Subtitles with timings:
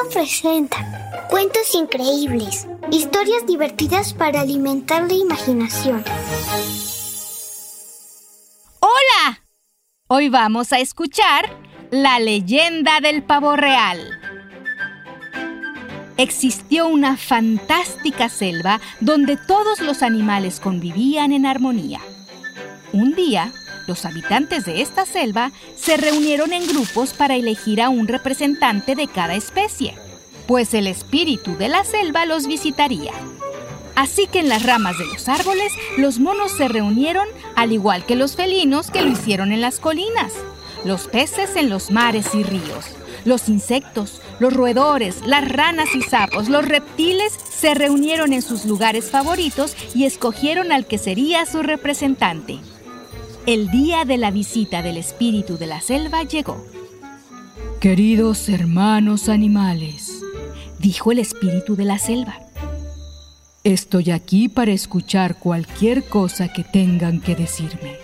[0.00, 6.04] Sonoro presenta cuentos increíbles, historias divertidas para alimentar la imaginación.
[8.80, 9.42] ¡Hola!
[10.06, 11.50] Hoy vamos a escuchar
[11.90, 13.98] la leyenda del pavo real.
[16.16, 22.00] Existió una fantástica selva donde todos los animales convivían en armonía.
[22.92, 23.52] Un día,
[23.90, 29.08] los habitantes de esta selva se reunieron en grupos para elegir a un representante de
[29.08, 29.96] cada especie,
[30.46, 33.10] pues el espíritu de la selva los visitaría.
[33.96, 38.14] Así que en las ramas de los árboles los monos se reunieron al igual que
[38.14, 40.34] los felinos que lo hicieron en las colinas,
[40.84, 42.84] los peces en los mares y ríos,
[43.24, 49.10] los insectos, los roedores, las ranas y sapos, los reptiles se reunieron en sus lugares
[49.10, 52.60] favoritos y escogieron al que sería su representante.
[53.46, 56.62] El día de la visita del espíritu de la selva llegó.
[57.80, 60.20] Queridos hermanos animales,
[60.78, 62.38] dijo el espíritu de la selva.
[63.64, 67.96] Estoy aquí para escuchar cualquier cosa que tengan que decirme.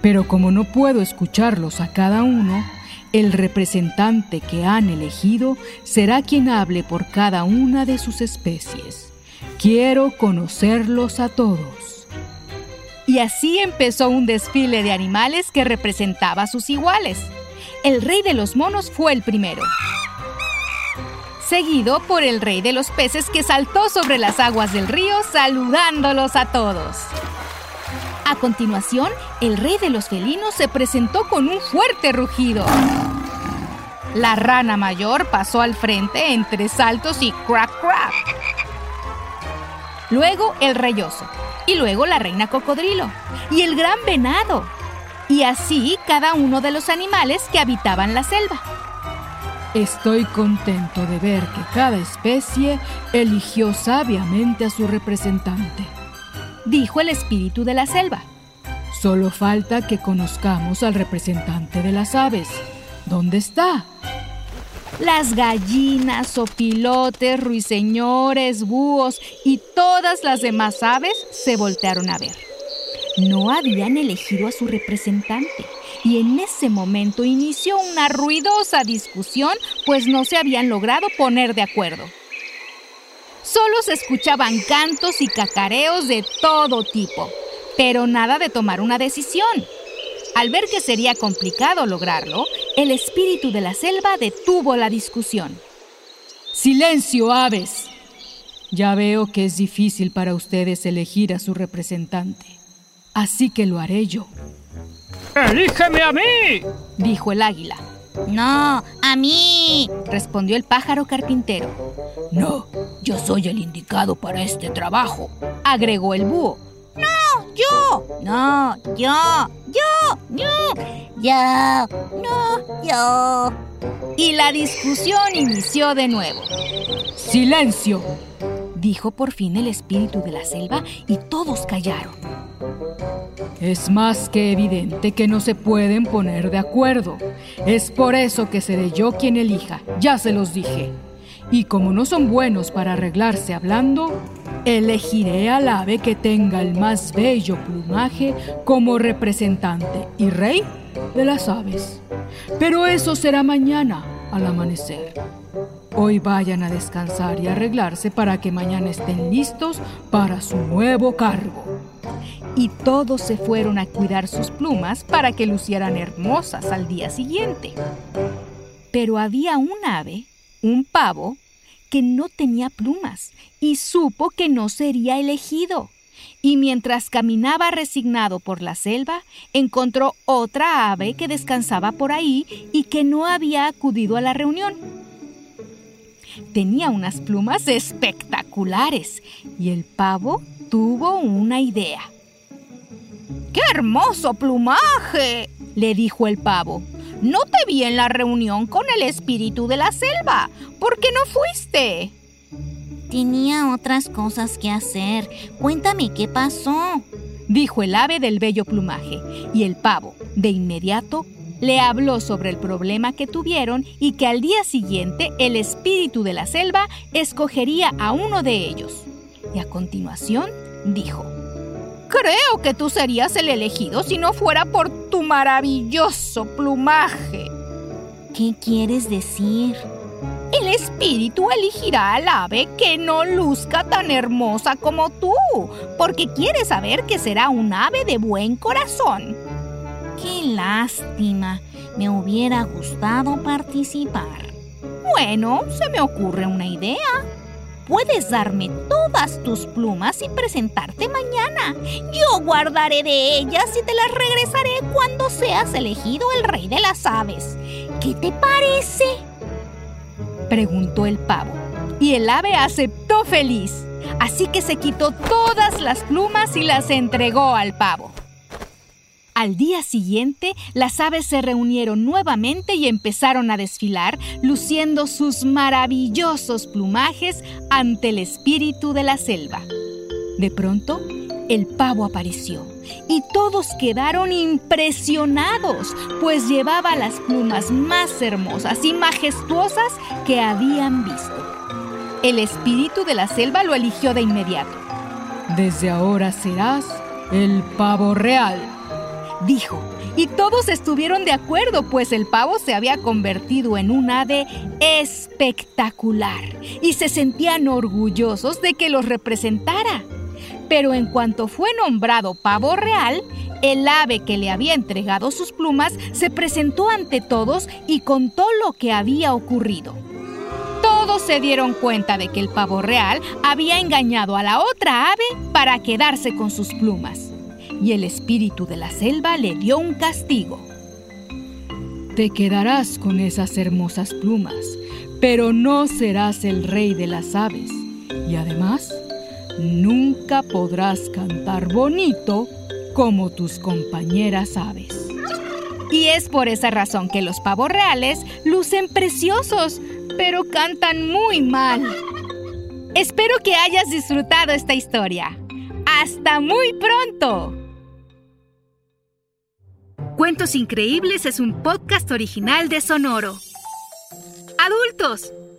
[0.00, 2.64] Pero como no puedo escucharlos a cada uno,
[3.12, 9.12] el representante que han elegido será quien hable por cada una de sus especies.
[9.60, 11.91] Quiero conocerlos a todos.
[13.06, 17.18] Y así empezó un desfile de animales que representaba a sus iguales.
[17.84, 19.62] El rey de los monos fue el primero,
[21.48, 26.36] seguido por el rey de los peces que saltó sobre las aguas del río saludándolos
[26.36, 26.96] a todos.
[28.24, 29.10] A continuación,
[29.40, 32.64] el rey de los felinos se presentó con un fuerte rugido.
[34.14, 38.61] La rana mayor pasó al frente entre saltos y crack crack.
[40.12, 41.26] Luego el rey oso,
[41.66, 43.10] y luego la reina cocodrilo,
[43.50, 44.62] y el gran venado,
[45.26, 48.60] y así cada uno de los animales que habitaban la selva.
[49.72, 52.78] Estoy contento de ver que cada especie
[53.14, 55.86] eligió sabiamente a su representante,
[56.66, 58.20] dijo el espíritu de la selva.
[59.00, 62.48] Solo falta que conozcamos al representante de las aves.
[63.06, 63.86] ¿Dónde está?
[65.04, 72.30] Las gallinas, opilotes, ruiseñores, búhos y todas las demás aves se voltearon a ver.
[73.16, 75.66] No habían elegido a su representante
[76.04, 79.50] y en ese momento inició una ruidosa discusión
[79.86, 82.04] pues no se habían logrado poner de acuerdo.
[83.42, 87.28] Solo se escuchaban cantos y cacareos de todo tipo,
[87.76, 89.66] pero nada de tomar una decisión.
[90.34, 95.58] Al ver que sería complicado lograrlo, el espíritu de la selva detuvo la discusión.
[96.52, 97.86] ¡Silencio, aves!
[98.70, 102.46] Ya veo que es difícil para ustedes elegir a su representante.
[103.14, 104.26] Así que lo haré yo.
[105.34, 106.62] ¡Elígeme a mí!
[106.96, 107.76] dijo el águila.
[108.28, 111.68] No, a mí, respondió el pájaro carpintero.
[112.30, 112.66] No,
[113.02, 115.30] yo soy el indicado para este trabajo,
[115.64, 116.58] agregó el búho.
[116.94, 118.20] No, yo.
[118.22, 119.14] No, yo,
[119.68, 120.11] yo,
[121.22, 121.86] yo,
[122.22, 123.52] no, yo.
[124.16, 126.40] Y la discusión inició de nuevo.
[127.16, 128.02] ¡Silencio!
[128.82, 132.14] dijo por fin el espíritu de la selva y todos callaron.
[133.60, 137.16] Es más que evidente que no se pueden poner de acuerdo.
[137.64, 140.90] Es por eso que seré yo quien elija, ya se los dije.
[141.52, 144.12] Y como no son buenos para arreglarse hablando,
[144.64, 150.62] elegiré al ave que tenga el más bello plumaje como representante y rey
[151.14, 152.00] de las aves.
[152.58, 155.14] Pero eso será mañana, al amanecer.
[155.94, 159.78] Hoy vayan a descansar y arreglarse para que mañana estén listos
[160.10, 161.64] para su nuevo cargo.
[162.56, 167.74] Y todos se fueron a cuidar sus plumas para que lucieran hermosas al día siguiente.
[168.90, 170.24] Pero había un ave,
[170.62, 171.36] un pavo,
[171.90, 175.90] que no tenía plumas y supo que no sería elegido.
[176.40, 179.22] Y mientras caminaba resignado por la selva,
[179.52, 184.74] encontró otra ave que descansaba por ahí y que no había acudido a la reunión.
[186.54, 189.22] Tenía unas plumas espectaculares
[189.58, 192.00] y el pavo tuvo una idea.
[193.52, 195.50] ¡Qué hermoso plumaje!
[195.74, 196.82] le dijo el pavo.
[197.22, 200.50] No te vi en la reunión con el espíritu de la selva.
[200.78, 202.10] ¿Por qué no fuiste?
[203.12, 205.28] Tenía otras cosas que hacer.
[205.58, 207.02] Cuéntame qué pasó.
[207.46, 209.20] Dijo el ave del bello plumaje,
[209.52, 211.26] y el pavo, de inmediato,
[211.60, 216.32] le habló sobre el problema que tuvieron y que al día siguiente el espíritu de
[216.32, 219.04] la selva escogería a uno de ellos.
[219.54, 220.48] Y a continuación
[220.86, 221.26] dijo,
[222.08, 227.50] Creo que tú serías el elegido si no fuera por tu maravilloso plumaje.
[228.32, 229.76] ¿Qué quieres decir?
[230.52, 235.32] El espíritu elegirá al ave que no luzca tan hermosa como tú,
[235.96, 239.34] porque quiere saber que será un ave de buen corazón.
[240.20, 241.60] Qué lástima.
[241.96, 244.52] Me hubiera gustado participar.
[245.12, 247.24] Bueno, se me ocurre una idea.
[247.88, 251.74] Puedes darme todas tus plumas y presentarte mañana.
[252.12, 257.04] Yo guardaré de ellas y te las regresaré cuando seas elegido el rey de las
[257.06, 257.56] aves.
[258.00, 259.31] ¿Qué te parece?
[260.52, 261.50] Preguntó el pavo.
[261.98, 263.72] Y el ave aceptó feliz.
[264.20, 268.12] Así que se quitó todas las plumas y las entregó al pavo.
[269.32, 276.66] Al día siguiente, las aves se reunieron nuevamente y empezaron a desfilar, luciendo sus maravillosos
[276.66, 279.62] plumajes ante el espíritu de la selva.
[280.36, 281.00] De pronto,
[281.48, 282.71] el pavo apareció
[283.08, 289.92] y todos quedaron impresionados, pues llevaba las plumas más hermosas y majestuosas
[290.26, 292.20] que habían visto.
[292.22, 294.70] El espíritu de la selva lo eligió de inmediato.
[295.56, 296.84] Desde ahora serás
[297.32, 298.60] el pavo real
[299.46, 299.80] dijo,
[300.16, 304.46] y todos estuvieron de acuerdo, pues el pavo se había convertido en un ave
[304.80, 306.40] espectacular
[306.80, 310.04] y se sentían orgullosos de que los representara.
[310.72, 313.22] Pero en cuanto fue nombrado pavo real,
[313.60, 318.72] el ave que le había entregado sus plumas se presentó ante todos y contó lo
[318.72, 319.94] que había ocurrido.
[320.80, 325.50] Todos se dieron cuenta de que el pavo real había engañado a la otra ave
[325.52, 327.30] para quedarse con sus plumas
[327.82, 330.58] y el espíritu de la selva le dio un castigo.
[332.16, 334.54] Te quedarás con esas hermosas plumas,
[335.20, 337.70] pero no serás el rey de las aves.
[338.26, 338.90] Y además,
[339.58, 342.48] nunca podrás cantar bonito
[342.94, 345.08] como tus compañeras aves.
[345.90, 349.80] Y es por esa razón que los pavos reales lucen preciosos,
[350.16, 351.82] pero cantan muy mal.
[352.94, 355.38] Espero que hayas disfrutado esta historia.
[355.86, 357.54] ¡Hasta muy pronto!
[360.16, 363.38] Cuentos Increíbles es un podcast original de Sonoro.
[364.58, 365.32] Adultos,